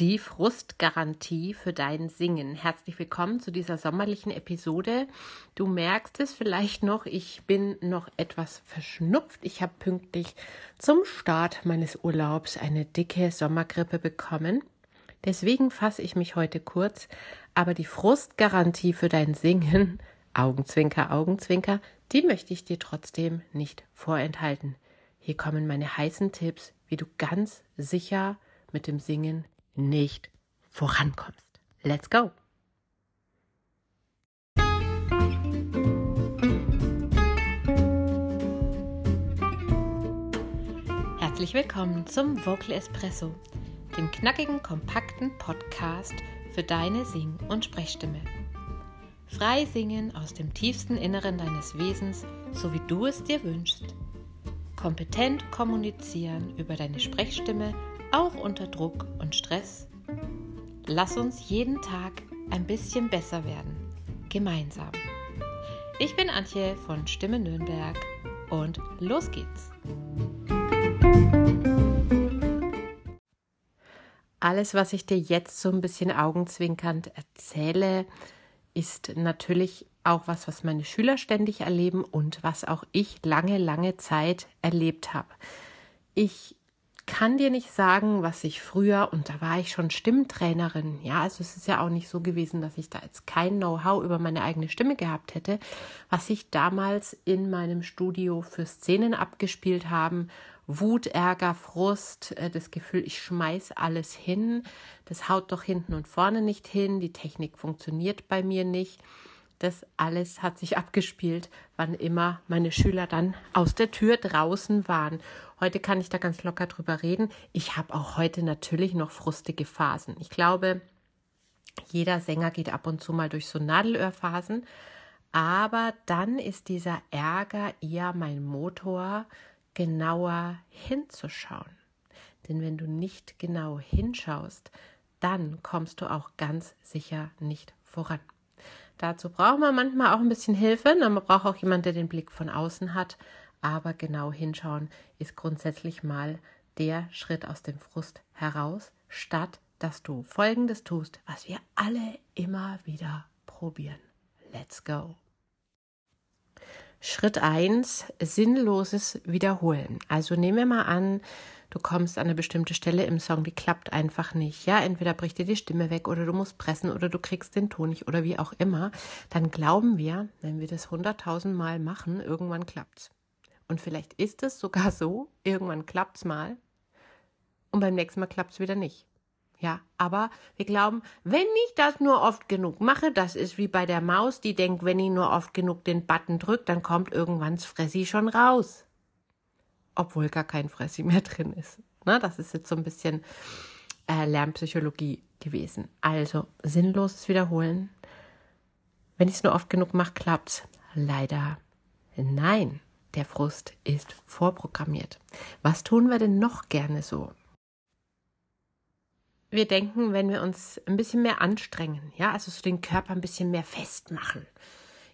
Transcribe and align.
Die 0.00 0.18
Frustgarantie 0.18 1.52
für 1.52 1.74
dein 1.74 2.08
Singen. 2.08 2.54
Herzlich 2.54 2.98
willkommen 2.98 3.40
zu 3.40 3.50
dieser 3.50 3.76
sommerlichen 3.76 4.32
Episode. 4.32 5.06
Du 5.54 5.66
merkst 5.66 6.18
es 6.18 6.32
vielleicht 6.32 6.82
noch, 6.82 7.04
ich 7.04 7.42
bin 7.46 7.76
noch 7.82 8.08
etwas 8.16 8.62
verschnupft. 8.64 9.40
Ich 9.42 9.60
habe 9.60 9.74
pünktlich 9.78 10.34
zum 10.78 11.04
Start 11.04 11.66
meines 11.66 11.98
Urlaubs 12.02 12.56
eine 12.56 12.86
dicke 12.86 13.30
Sommergrippe 13.30 13.98
bekommen. 13.98 14.62
Deswegen 15.26 15.70
fasse 15.70 16.00
ich 16.00 16.16
mich 16.16 16.36
heute 16.36 16.58
kurz, 16.58 17.06
aber 17.54 17.74
die 17.74 17.84
Frustgarantie 17.84 18.94
für 18.94 19.10
dein 19.10 19.34
Singen, 19.34 19.98
Augenzwinker, 20.34 21.12
Augenzwinker, 21.12 21.80
die 22.12 22.22
möchte 22.22 22.54
ich 22.54 22.64
dir 22.64 22.78
trotzdem 22.78 23.42
nicht 23.52 23.84
vorenthalten. 23.92 24.74
Hier 25.18 25.36
kommen 25.36 25.66
meine 25.66 25.98
heißen 25.98 26.32
Tipps, 26.32 26.72
wie 26.88 26.96
du 26.96 27.04
ganz 27.18 27.62
sicher 27.76 28.38
mit 28.72 28.86
dem 28.86 28.98
Singen 28.98 29.44
nicht 29.74 30.30
vorankommst. 30.70 31.46
Let's 31.82 32.10
go! 32.10 32.30
Herzlich 41.18 41.54
willkommen 41.54 42.06
zum 42.06 42.44
Vocal 42.44 42.72
Espresso, 42.72 43.34
dem 43.96 44.10
knackigen, 44.10 44.62
kompakten 44.62 45.36
Podcast 45.38 46.14
für 46.54 46.62
deine 46.62 47.04
Sing- 47.04 47.38
und 47.48 47.64
Sprechstimme. 47.64 48.20
Frei 49.26 49.64
singen 49.64 50.14
aus 50.14 50.34
dem 50.34 50.52
tiefsten 50.52 50.96
Inneren 50.98 51.38
deines 51.38 51.76
Wesens, 51.78 52.26
so 52.52 52.72
wie 52.74 52.82
du 52.86 53.06
es 53.06 53.24
dir 53.24 53.42
wünschst. 53.42 53.94
Kompetent 54.76 55.50
kommunizieren 55.50 56.54
über 56.58 56.76
deine 56.76 57.00
Sprechstimme 57.00 57.74
auch 58.12 58.34
unter 58.34 58.66
Druck 58.66 59.06
und 59.18 59.34
Stress? 59.34 59.88
Lass 60.86 61.16
uns 61.16 61.48
jeden 61.48 61.80
Tag 61.80 62.22
ein 62.50 62.66
bisschen 62.66 63.08
besser 63.08 63.44
werden, 63.44 63.74
gemeinsam. 64.28 64.92
Ich 65.98 66.14
bin 66.16 66.28
Antje 66.28 66.76
von 66.86 67.06
Stimme 67.06 67.38
Nürnberg 67.38 67.96
und 68.50 68.78
los 69.00 69.30
geht's. 69.30 69.70
Alles, 74.40 74.74
was 74.74 74.92
ich 74.92 75.06
dir 75.06 75.18
jetzt 75.18 75.60
so 75.60 75.70
ein 75.70 75.80
bisschen 75.80 76.10
augenzwinkernd 76.10 77.12
erzähle, 77.16 78.04
ist 78.74 79.12
natürlich 79.16 79.86
auch 80.04 80.26
was, 80.26 80.48
was 80.48 80.64
meine 80.64 80.84
Schüler 80.84 81.16
ständig 81.16 81.60
erleben 81.60 82.02
und 82.02 82.42
was 82.42 82.64
auch 82.64 82.84
ich 82.90 83.24
lange, 83.24 83.58
lange 83.58 83.96
Zeit 83.96 84.48
erlebt 84.60 85.14
habe. 85.14 85.28
Ich 86.14 86.56
kann 87.12 87.36
dir 87.36 87.50
nicht 87.50 87.70
sagen, 87.70 88.22
was 88.22 88.42
ich 88.42 88.62
früher, 88.62 89.10
und 89.12 89.28
da 89.28 89.38
war 89.42 89.58
ich 89.58 89.70
schon 89.70 89.90
Stimmtrainerin, 89.90 90.98
ja, 91.02 91.20
also 91.20 91.42
es 91.42 91.58
ist 91.58 91.68
ja 91.68 91.82
auch 91.82 91.90
nicht 91.90 92.08
so 92.08 92.22
gewesen, 92.22 92.62
dass 92.62 92.78
ich 92.78 92.88
da 92.88 93.00
jetzt 93.02 93.26
kein 93.26 93.58
Know-how 93.58 94.02
über 94.02 94.18
meine 94.18 94.42
eigene 94.42 94.70
Stimme 94.70 94.96
gehabt 94.96 95.34
hätte, 95.34 95.58
was 96.08 96.30
ich 96.30 96.48
damals 96.48 97.14
in 97.26 97.50
meinem 97.50 97.82
Studio 97.82 98.40
für 98.40 98.64
Szenen 98.64 99.12
abgespielt 99.12 99.90
haben, 99.90 100.28
Wut, 100.66 101.06
Ärger, 101.06 101.54
Frust, 101.54 102.32
äh, 102.38 102.48
das 102.48 102.70
Gefühl, 102.70 103.02
ich 103.04 103.22
schmeiß 103.22 103.72
alles 103.72 104.14
hin, 104.14 104.62
das 105.04 105.28
haut 105.28 105.52
doch 105.52 105.64
hinten 105.64 105.92
und 105.92 106.08
vorne 106.08 106.40
nicht 106.40 106.66
hin, 106.66 106.98
die 106.98 107.12
Technik 107.12 107.58
funktioniert 107.58 108.26
bei 108.26 108.42
mir 108.42 108.64
nicht. 108.64 109.02
Das 109.62 109.86
alles 109.96 110.42
hat 110.42 110.58
sich 110.58 110.76
abgespielt, 110.76 111.48
wann 111.76 111.94
immer 111.94 112.40
meine 112.48 112.72
Schüler 112.72 113.06
dann 113.06 113.36
aus 113.52 113.76
der 113.76 113.92
Tür 113.92 114.16
draußen 114.16 114.88
waren. 114.88 115.20
Heute 115.60 115.78
kann 115.78 116.00
ich 116.00 116.08
da 116.08 116.18
ganz 116.18 116.42
locker 116.42 116.66
drüber 116.66 117.04
reden. 117.04 117.30
Ich 117.52 117.76
habe 117.76 117.94
auch 117.94 118.16
heute 118.16 118.42
natürlich 118.42 118.92
noch 118.92 119.12
frustige 119.12 119.64
Phasen. 119.64 120.16
Ich 120.18 120.30
glaube, 120.30 120.80
jeder 121.92 122.18
Sänger 122.18 122.50
geht 122.50 122.72
ab 122.72 122.88
und 122.88 123.00
zu 123.00 123.12
mal 123.12 123.28
durch 123.28 123.46
so 123.46 123.60
Nadelöhrphasen. 123.60 124.66
Aber 125.30 125.94
dann 126.06 126.40
ist 126.40 126.66
dieser 126.66 127.00
Ärger 127.12 127.72
eher 127.80 128.14
mein 128.14 128.42
Motor, 128.42 129.26
genauer 129.74 130.58
hinzuschauen. 130.70 131.70
Denn 132.48 132.60
wenn 132.62 132.78
du 132.78 132.90
nicht 132.90 133.38
genau 133.38 133.78
hinschaust, 133.78 134.72
dann 135.20 135.62
kommst 135.62 136.00
du 136.00 136.10
auch 136.10 136.30
ganz 136.36 136.74
sicher 136.82 137.30
nicht 137.38 137.74
voran. 137.84 138.18
Dazu 139.02 139.30
braucht 139.30 139.58
man 139.58 139.74
manchmal 139.74 140.14
auch 140.14 140.20
ein 140.20 140.28
bisschen 140.28 140.54
Hilfe. 140.54 140.94
Man 140.94 141.16
braucht 141.16 141.44
auch 141.44 141.56
jemanden, 141.56 141.82
der 141.82 141.92
den 141.92 142.06
Blick 142.06 142.30
von 142.30 142.48
außen 142.48 142.94
hat. 142.94 143.18
Aber 143.60 143.94
genau 143.94 144.30
hinschauen 144.30 144.90
ist 145.18 145.34
grundsätzlich 145.34 146.04
mal 146.04 146.38
der 146.78 147.08
Schritt 147.10 147.44
aus 147.44 147.64
dem 147.64 147.80
Frust 147.80 148.20
heraus, 148.32 148.92
statt 149.08 149.58
dass 149.80 150.04
du 150.04 150.22
Folgendes 150.22 150.84
tust, 150.84 151.18
was 151.26 151.48
wir 151.48 151.58
alle 151.74 152.20
immer 152.36 152.78
wieder 152.84 153.24
probieren. 153.44 153.98
Let's 154.52 154.84
go. 154.84 155.16
Schritt 157.00 157.38
1, 157.38 158.04
sinnloses 158.22 159.20
Wiederholen. 159.24 159.98
Also 160.06 160.36
nehmen 160.36 160.58
wir 160.58 160.66
mal 160.66 160.82
an, 160.82 161.22
du 161.72 161.78
kommst 161.78 162.18
an 162.18 162.26
eine 162.26 162.34
bestimmte 162.34 162.74
Stelle 162.74 163.04
im 163.04 163.18
Song, 163.18 163.44
die 163.44 163.54
klappt 163.54 163.92
einfach 163.94 164.34
nicht. 164.34 164.66
Ja, 164.66 164.80
entweder 164.80 165.14
bricht 165.14 165.38
dir 165.38 165.46
die 165.46 165.56
Stimme 165.56 165.88
weg 165.88 166.06
oder 166.06 166.26
du 166.26 166.32
musst 166.34 166.58
pressen 166.58 166.90
oder 166.92 167.08
du 167.08 167.18
kriegst 167.18 167.56
den 167.56 167.70
Ton 167.70 167.88
nicht 167.88 168.06
oder 168.06 168.22
wie 168.24 168.38
auch 168.38 168.52
immer. 168.58 168.92
Dann 169.30 169.50
glauben 169.50 169.96
wir, 169.96 170.28
wenn 170.42 170.60
wir 170.60 170.66
das 170.66 170.90
hunderttausend 170.90 171.56
Mal 171.56 171.78
machen, 171.78 172.20
irgendwann 172.20 172.66
klappt's. 172.66 173.10
Und 173.68 173.80
vielleicht 173.80 174.12
ist 174.14 174.42
es 174.42 174.60
sogar 174.60 174.92
so, 174.92 175.28
irgendwann 175.44 175.86
klappt's 175.86 176.26
mal 176.26 176.58
und 177.70 177.80
beim 177.80 177.94
nächsten 177.94 178.20
Mal 178.20 178.26
klappt's 178.26 178.60
wieder 178.60 178.74
nicht. 178.74 179.06
Ja, 179.58 179.80
aber 179.96 180.28
wir 180.56 180.66
glauben, 180.66 181.02
wenn 181.24 181.40
ich 181.40 181.74
das 181.76 182.00
nur 182.00 182.20
oft 182.20 182.48
genug 182.50 182.80
mache, 182.80 183.12
das 183.12 183.34
ist 183.34 183.56
wie 183.56 183.68
bei 183.68 183.86
der 183.86 184.02
Maus, 184.02 184.42
die 184.42 184.54
denkt, 184.54 184.84
wenn 184.84 184.98
ich 184.98 185.08
nur 185.08 185.30
oft 185.30 185.54
genug 185.54 185.84
den 185.84 186.04
Button 186.04 186.38
drückt, 186.38 186.68
dann 186.68 186.82
kommt 186.82 187.12
irgendwann 187.12 187.54
das 187.54 187.64
Fressi 187.64 188.04
schon 188.04 188.28
raus 188.28 188.84
obwohl 189.94 190.28
gar 190.28 190.44
kein 190.44 190.68
Fressi 190.68 191.02
mehr 191.02 191.20
drin 191.22 191.52
ist. 191.52 191.78
Na, 192.04 192.18
das 192.18 192.38
ist 192.38 192.52
jetzt 192.54 192.68
so 192.68 192.76
ein 192.76 192.82
bisschen 192.82 193.24
äh, 194.08 194.24
Lernpsychologie 194.26 195.22
gewesen. 195.40 195.88
Also 196.00 196.46
sinnloses 196.62 197.28
Wiederholen. 197.28 197.90
Wenn 199.16 199.28
ich 199.28 199.34
es 199.34 199.42
nur 199.42 199.54
oft 199.54 199.70
genug 199.70 199.94
mache, 199.94 200.12
klappt's. 200.12 200.62
Leider 200.94 201.58
nein. 202.16 202.80
Der 203.14 203.24
Frust 203.26 203.74
ist 203.84 204.14
vorprogrammiert. 204.24 205.20
Was 205.60 205.84
tun 205.84 206.08
wir 206.08 206.18
denn 206.18 206.38
noch 206.38 206.70
gerne 206.70 207.02
so? 207.02 207.32
Wir 209.50 209.68
denken, 209.68 210.14
wenn 210.14 210.30
wir 210.30 210.40
uns 210.40 210.80
ein 210.86 210.96
bisschen 210.96 211.20
mehr 211.20 211.42
anstrengen, 211.42 212.12
ja, 212.16 212.32
also 212.32 212.50
so 212.50 212.62
den 212.62 212.80
Körper 212.80 213.12
ein 213.12 213.20
bisschen 213.20 213.50
mehr 213.50 213.64
festmachen, 213.64 214.46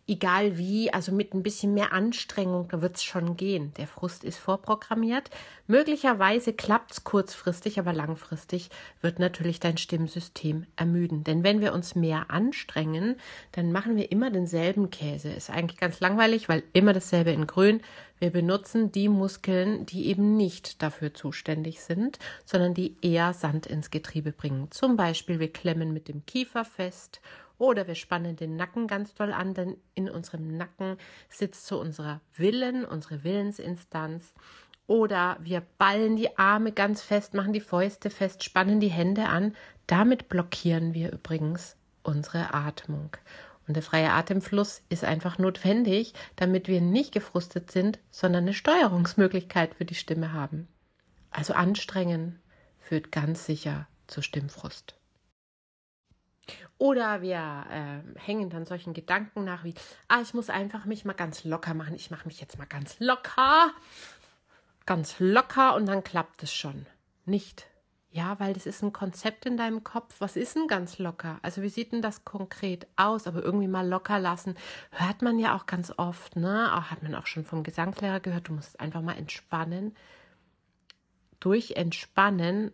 egal 0.08 0.56
wie, 0.56 0.92
also 0.92 1.12
mit 1.12 1.34
ein 1.34 1.42
bisschen 1.42 1.74
mehr 1.74 1.92
Anstrengung, 1.92 2.66
da 2.70 2.80
wird 2.80 2.96
es 2.96 3.04
schon 3.04 3.36
gehen. 3.36 3.72
Der 3.76 3.86
Frust 3.86 4.24
ist 4.24 4.38
vorprogrammiert. 4.38 5.30
Möglicherweise 5.66 6.54
klappt 6.54 6.92
es 6.92 7.04
kurzfristig, 7.04 7.78
aber 7.78 7.92
langfristig 7.92 8.70
wird 9.02 9.18
natürlich 9.18 9.60
dein 9.60 9.76
Stimmsystem 9.76 10.66
ermüden. 10.76 11.24
Denn 11.24 11.44
wenn 11.44 11.60
wir 11.60 11.74
uns 11.74 11.94
mehr 11.94 12.30
anstrengen, 12.30 13.16
dann 13.52 13.70
machen 13.70 13.96
wir 13.96 14.10
immer 14.10 14.30
denselben 14.30 14.90
Käse. 14.90 15.28
Ist 15.28 15.50
eigentlich 15.50 15.78
ganz 15.78 16.00
langweilig, 16.00 16.48
weil 16.48 16.62
immer 16.72 16.94
dasselbe 16.94 17.30
in 17.30 17.46
Grün. 17.46 17.82
Wir 18.18 18.30
benutzen 18.30 18.90
die 18.90 19.08
Muskeln, 19.08 19.86
die 19.86 20.06
eben 20.08 20.36
nicht 20.36 20.82
dafür 20.82 21.14
zuständig 21.14 21.82
sind, 21.82 22.18
sondern 22.46 22.74
die 22.74 22.96
eher 23.02 23.32
Sand 23.34 23.66
ins 23.66 23.90
Getriebe 23.90 24.32
bringen. 24.32 24.70
Zum 24.70 24.96
Beispiel, 24.96 25.38
wir 25.38 25.52
klemmen 25.52 25.92
mit 25.92 26.08
dem 26.08 26.24
Kiefer 26.24 26.64
fest 26.64 27.20
oder 27.58 27.86
wir 27.86 27.96
spannen 27.96 28.36
den 28.36 28.56
Nacken 28.56 28.86
ganz 28.86 29.14
doll 29.14 29.32
an, 29.32 29.52
denn 29.54 29.76
in 29.94 30.08
unserem 30.08 30.56
Nacken 30.56 30.96
sitzt 31.28 31.66
so 31.66 31.80
unser 31.80 32.20
Willen, 32.36 32.84
unsere 32.84 33.24
Willensinstanz. 33.24 34.32
Oder 34.86 35.36
wir 35.40 35.60
ballen 35.76 36.16
die 36.16 36.38
Arme 36.38 36.72
ganz 36.72 37.02
fest, 37.02 37.34
machen 37.34 37.52
die 37.52 37.60
Fäuste 37.60 38.08
fest, 38.08 38.42
spannen 38.42 38.80
die 38.80 38.88
Hände 38.88 39.26
an. 39.26 39.54
Damit 39.86 40.28
blockieren 40.28 40.94
wir 40.94 41.12
übrigens 41.12 41.76
unsere 42.02 42.54
Atmung. 42.54 43.10
Und 43.66 43.74
der 43.74 43.82
freie 43.82 44.12
Atemfluss 44.12 44.82
ist 44.88 45.04
einfach 45.04 45.36
notwendig, 45.36 46.14
damit 46.36 46.68
wir 46.68 46.80
nicht 46.80 47.12
gefrustet 47.12 47.70
sind, 47.70 47.98
sondern 48.10 48.44
eine 48.44 48.54
Steuerungsmöglichkeit 48.54 49.74
für 49.74 49.84
die 49.84 49.94
Stimme 49.94 50.32
haben. 50.32 50.68
Also 51.30 51.52
anstrengen 51.52 52.38
führt 52.78 53.12
ganz 53.12 53.44
sicher 53.44 53.86
zu 54.06 54.22
Stimmfrust. 54.22 54.97
Oder 56.78 57.22
wir 57.22 57.64
äh, 57.70 58.18
hängen 58.20 58.50
dann 58.50 58.66
solchen 58.66 58.94
Gedanken 58.94 59.44
nach 59.44 59.64
wie, 59.64 59.74
ah, 60.08 60.20
ich 60.22 60.34
muss 60.34 60.50
einfach 60.50 60.84
mich 60.84 61.04
mal 61.04 61.12
ganz 61.12 61.44
locker 61.44 61.74
machen. 61.74 61.94
Ich 61.94 62.10
mache 62.10 62.26
mich 62.26 62.40
jetzt 62.40 62.58
mal 62.58 62.66
ganz 62.66 62.98
locker. 63.00 63.70
Ganz 64.86 65.16
locker 65.18 65.74
und 65.74 65.86
dann 65.86 66.04
klappt 66.04 66.42
es 66.42 66.52
schon. 66.52 66.86
Nicht. 67.24 67.66
Ja, 68.10 68.40
weil 68.40 68.54
das 68.54 68.64
ist 68.64 68.82
ein 68.82 68.92
Konzept 68.92 69.44
in 69.44 69.56
deinem 69.58 69.84
Kopf. 69.84 70.14
Was 70.18 70.36
ist 70.36 70.56
denn 70.56 70.66
ganz 70.66 70.98
locker? 70.98 71.38
Also 71.42 71.60
wie 71.62 71.68
sieht 71.68 71.92
denn 71.92 72.00
das 72.00 72.24
konkret 72.24 72.86
aus? 72.96 73.26
Aber 73.26 73.42
irgendwie 73.42 73.68
mal 73.68 73.86
locker 73.86 74.18
lassen. 74.18 74.54
Hört 74.90 75.20
man 75.20 75.38
ja 75.38 75.54
auch 75.54 75.66
ganz 75.66 75.92
oft, 75.96 76.36
ne? 76.36 76.74
Auch 76.74 76.90
hat 76.90 77.02
man 77.02 77.14
auch 77.14 77.26
schon 77.26 77.44
vom 77.44 77.62
Gesangslehrer 77.62 78.20
gehört, 78.20 78.48
du 78.48 78.54
musst 78.54 78.80
einfach 78.80 79.02
mal 79.02 79.18
entspannen. 79.18 79.94
Durch 81.38 81.72
Entspannen 81.72 82.72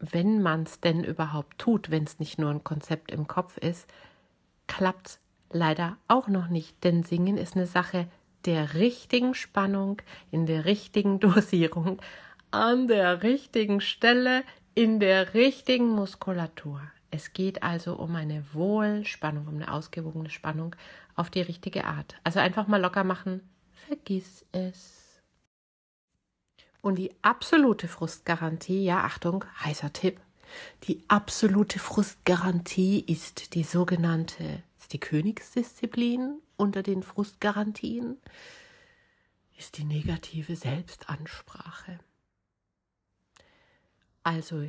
wenn 0.00 0.42
man 0.42 0.62
es 0.62 0.80
denn 0.80 1.04
überhaupt 1.04 1.58
tut, 1.58 1.90
wenn 1.90 2.04
es 2.04 2.18
nicht 2.18 2.38
nur 2.38 2.50
ein 2.50 2.64
Konzept 2.64 3.10
im 3.12 3.26
Kopf 3.26 3.58
ist, 3.58 3.88
klappt 4.66 5.06
es 5.06 5.20
leider 5.52 5.98
auch 6.08 6.28
noch 6.28 6.48
nicht. 6.48 6.82
Denn 6.82 7.02
Singen 7.02 7.36
ist 7.36 7.54
eine 7.54 7.66
Sache 7.66 8.08
der 8.46 8.74
richtigen 8.74 9.34
Spannung, 9.34 10.00
in 10.30 10.46
der 10.46 10.64
richtigen 10.64 11.20
Dosierung, 11.20 12.00
an 12.50 12.88
der 12.88 13.22
richtigen 13.22 13.80
Stelle, 13.80 14.42
in 14.74 14.98
der 14.98 15.34
richtigen 15.34 15.90
Muskulatur. 15.90 16.80
Es 17.10 17.32
geht 17.32 17.62
also 17.62 17.94
um 17.94 18.16
eine 18.16 18.44
Wohlspannung, 18.52 19.48
um 19.48 19.56
eine 19.56 19.72
ausgewogene 19.72 20.30
Spannung 20.30 20.76
auf 21.16 21.28
die 21.28 21.42
richtige 21.42 21.84
Art. 21.84 22.16
Also 22.24 22.38
einfach 22.38 22.66
mal 22.68 22.80
locker 22.80 23.04
machen, 23.04 23.42
vergiss 23.72 24.46
es. 24.52 25.09
Und 26.82 26.96
die 26.96 27.12
absolute 27.22 27.88
Frustgarantie, 27.88 28.84
ja, 28.84 29.04
Achtung, 29.04 29.44
heißer 29.64 29.92
Tipp. 29.92 30.20
Die 30.84 31.02
absolute 31.08 31.78
Frustgarantie 31.78 33.00
ist 33.00 33.54
die 33.54 33.62
sogenannte, 33.62 34.62
ist 34.78 34.92
die 34.92 34.98
Königsdisziplin 34.98 36.40
unter 36.56 36.82
den 36.82 37.02
Frustgarantien, 37.02 38.16
ist 39.56 39.78
die 39.78 39.84
negative 39.84 40.56
Selbstansprache. 40.56 42.00
Also 44.22 44.64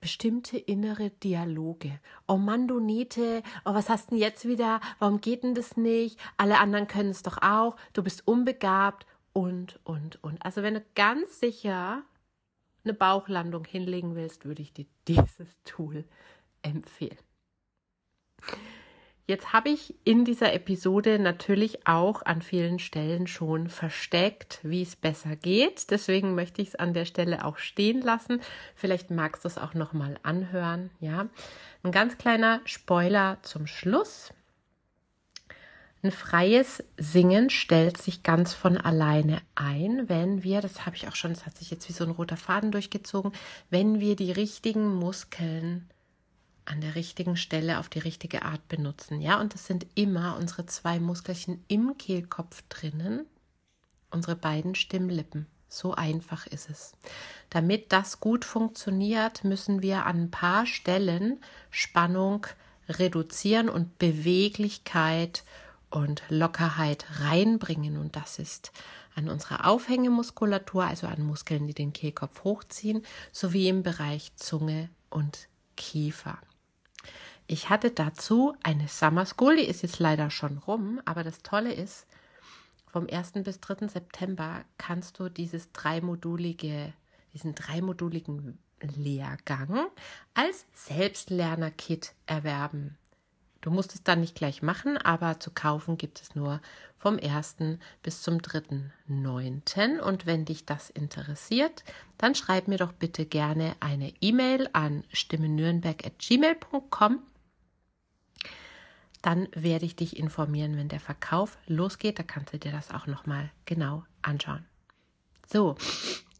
bestimmte 0.00 0.58
innere 0.58 1.10
Dialoge. 1.10 1.98
Oh 2.28 2.36
Mann, 2.36 2.68
du 2.68 2.78
Nete, 2.78 3.42
oh, 3.64 3.74
was 3.74 3.88
hast 3.88 4.10
denn 4.10 4.18
jetzt 4.18 4.46
wieder? 4.46 4.80
Warum 4.98 5.20
geht 5.20 5.42
denn 5.42 5.54
das 5.54 5.76
nicht? 5.76 6.18
Alle 6.36 6.58
anderen 6.58 6.86
können 6.86 7.10
es 7.10 7.22
doch 7.22 7.38
auch. 7.42 7.76
Du 7.94 8.02
bist 8.02 8.26
unbegabt 8.28 9.06
und, 9.38 9.78
und, 9.84 10.22
und. 10.24 10.44
Also 10.44 10.64
wenn 10.64 10.74
du 10.74 10.82
ganz 10.96 11.38
sicher 11.38 12.02
eine 12.82 12.92
Bauchlandung 12.92 13.64
hinlegen 13.64 14.16
willst, 14.16 14.44
würde 14.46 14.62
ich 14.62 14.72
dir 14.72 14.86
dieses 15.08 15.62
Tool 15.62 16.04
empfehlen. 16.62 17.18
Jetzt 19.28 19.52
habe 19.52 19.68
ich 19.68 19.94
in 20.04 20.24
dieser 20.24 20.54
Episode 20.54 21.20
natürlich 21.20 21.86
auch 21.86 22.22
an 22.22 22.42
vielen 22.42 22.80
Stellen 22.80 23.28
schon 23.28 23.68
versteckt, 23.68 24.58
wie 24.64 24.82
es 24.82 24.96
besser 24.96 25.36
geht. 25.36 25.92
Deswegen 25.92 26.34
möchte 26.34 26.60
ich 26.60 26.68
es 26.68 26.74
an 26.74 26.92
der 26.94 27.04
Stelle 27.04 27.44
auch 27.44 27.58
stehen 27.58 28.00
lassen. 28.00 28.40
Vielleicht 28.74 29.10
magst 29.12 29.44
du 29.44 29.48
es 29.48 29.58
auch 29.58 29.74
noch 29.74 29.92
mal 29.92 30.18
anhören. 30.24 30.90
Ja, 30.98 31.28
ein 31.84 31.92
ganz 31.92 32.18
kleiner 32.18 32.60
Spoiler 32.64 33.38
zum 33.42 33.68
Schluss. 33.68 34.32
Ein 36.02 36.12
freies 36.12 36.84
Singen 36.96 37.50
stellt 37.50 37.98
sich 37.98 38.22
ganz 38.22 38.54
von 38.54 38.76
alleine 38.76 39.42
ein, 39.56 40.08
wenn 40.08 40.44
wir, 40.44 40.60
das 40.60 40.86
habe 40.86 40.94
ich 40.94 41.08
auch 41.08 41.16
schon, 41.16 41.32
das 41.32 41.44
hat 41.44 41.56
sich 41.58 41.70
jetzt 41.70 41.88
wie 41.88 41.92
so 41.92 42.04
ein 42.04 42.10
roter 42.10 42.36
Faden 42.36 42.70
durchgezogen, 42.70 43.32
wenn 43.68 43.98
wir 43.98 44.14
die 44.14 44.30
richtigen 44.30 44.94
Muskeln 44.94 45.88
an 46.66 46.80
der 46.80 46.94
richtigen 46.94 47.36
Stelle 47.36 47.80
auf 47.80 47.88
die 47.88 47.98
richtige 47.98 48.42
Art 48.42 48.68
benutzen. 48.68 49.20
Ja, 49.20 49.40
und 49.40 49.54
das 49.54 49.66
sind 49.66 49.86
immer 49.96 50.36
unsere 50.36 50.66
zwei 50.66 51.00
Muskelchen 51.00 51.64
im 51.66 51.96
Kehlkopf 51.98 52.62
drinnen, 52.68 53.26
unsere 54.10 54.36
beiden 54.36 54.74
Stimmlippen. 54.76 55.46
So 55.68 55.94
einfach 55.94 56.46
ist 56.46 56.70
es. 56.70 56.92
Damit 57.50 57.92
das 57.92 58.20
gut 58.20 58.44
funktioniert, 58.44 59.44
müssen 59.44 59.82
wir 59.82 60.06
an 60.06 60.24
ein 60.24 60.30
paar 60.30 60.64
Stellen 60.64 61.40
Spannung 61.70 62.46
reduzieren 62.88 63.68
und 63.68 63.98
Beweglichkeit 63.98 65.44
und 65.90 66.22
Lockerheit 66.28 67.06
reinbringen. 67.20 67.96
Und 67.96 68.16
das 68.16 68.38
ist 68.38 68.72
an 69.14 69.28
unserer 69.28 69.66
Aufhängemuskulatur, 69.66 70.84
also 70.84 71.06
an 71.06 71.22
Muskeln, 71.22 71.66
die 71.66 71.74
den 71.74 71.92
Kehlkopf 71.92 72.44
hochziehen, 72.44 73.04
sowie 73.32 73.68
im 73.68 73.82
Bereich 73.82 74.34
Zunge 74.36 74.90
und 75.10 75.48
Kiefer. 75.76 76.38
Ich 77.46 77.70
hatte 77.70 77.90
dazu 77.90 78.54
eine 78.62 78.88
Summer 78.88 79.24
School, 79.24 79.56
die 79.56 79.64
ist 79.64 79.82
jetzt 79.82 79.98
leider 79.98 80.30
schon 80.30 80.58
rum, 80.58 81.00
aber 81.06 81.24
das 81.24 81.38
Tolle 81.42 81.72
ist, 81.72 82.06
vom 82.90 83.06
1. 83.10 83.32
bis 83.44 83.60
3. 83.60 83.88
September 83.88 84.64
kannst 84.76 85.18
du 85.18 85.28
dieses 85.28 85.72
dreimodulige, 85.72 86.92
diesen 87.32 87.54
dreimoduligen 87.54 88.58
Lehrgang 88.80 89.86
als 90.34 90.66
Selbstlerner-Kit 90.72 92.14
erwerben. 92.26 92.96
Du 93.68 93.74
musst 93.74 93.94
es 93.94 94.02
dann 94.02 94.22
nicht 94.22 94.34
gleich 94.34 94.62
machen, 94.62 94.96
aber 94.96 95.40
zu 95.40 95.50
kaufen 95.50 95.98
gibt 95.98 96.22
es 96.22 96.34
nur 96.34 96.62
vom 96.96 97.20
1. 97.22 97.56
bis 98.02 98.22
zum 98.22 98.38
3.9. 98.38 100.00
Und 100.00 100.24
wenn 100.24 100.46
dich 100.46 100.64
das 100.64 100.88
interessiert, 100.88 101.84
dann 102.16 102.34
schreib 102.34 102.66
mir 102.66 102.78
doch 102.78 102.92
bitte 102.92 103.26
gerne 103.26 103.76
eine 103.80 104.14
E-Mail 104.22 104.70
an 104.72 105.04
stimmenürnberg.gmail.com 105.12 107.18
dann 109.20 109.48
werde 109.52 109.84
ich 109.84 109.96
dich 109.96 110.16
informieren, 110.16 110.78
wenn 110.78 110.88
der 110.88 111.00
Verkauf 111.00 111.58
losgeht. 111.66 112.18
Da 112.18 112.22
kannst 112.22 112.54
du 112.54 112.58
dir 112.58 112.72
das 112.72 112.90
auch 112.90 113.06
nochmal 113.06 113.50
genau 113.66 114.04
anschauen. 114.22 114.64
So, 115.46 115.76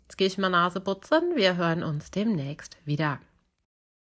jetzt 0.05 0.17
gehe 0.17 0.29
ich 0.29 0.39
mal 0.39 0.49
Nase 0.49 0.81
putzen. 0.81 1.37
Wir 1.37 1.57
hören 1.57 1.83
uns 1.83 2.11
demnächst 2.11 2.79
wieder. 2.87 3.21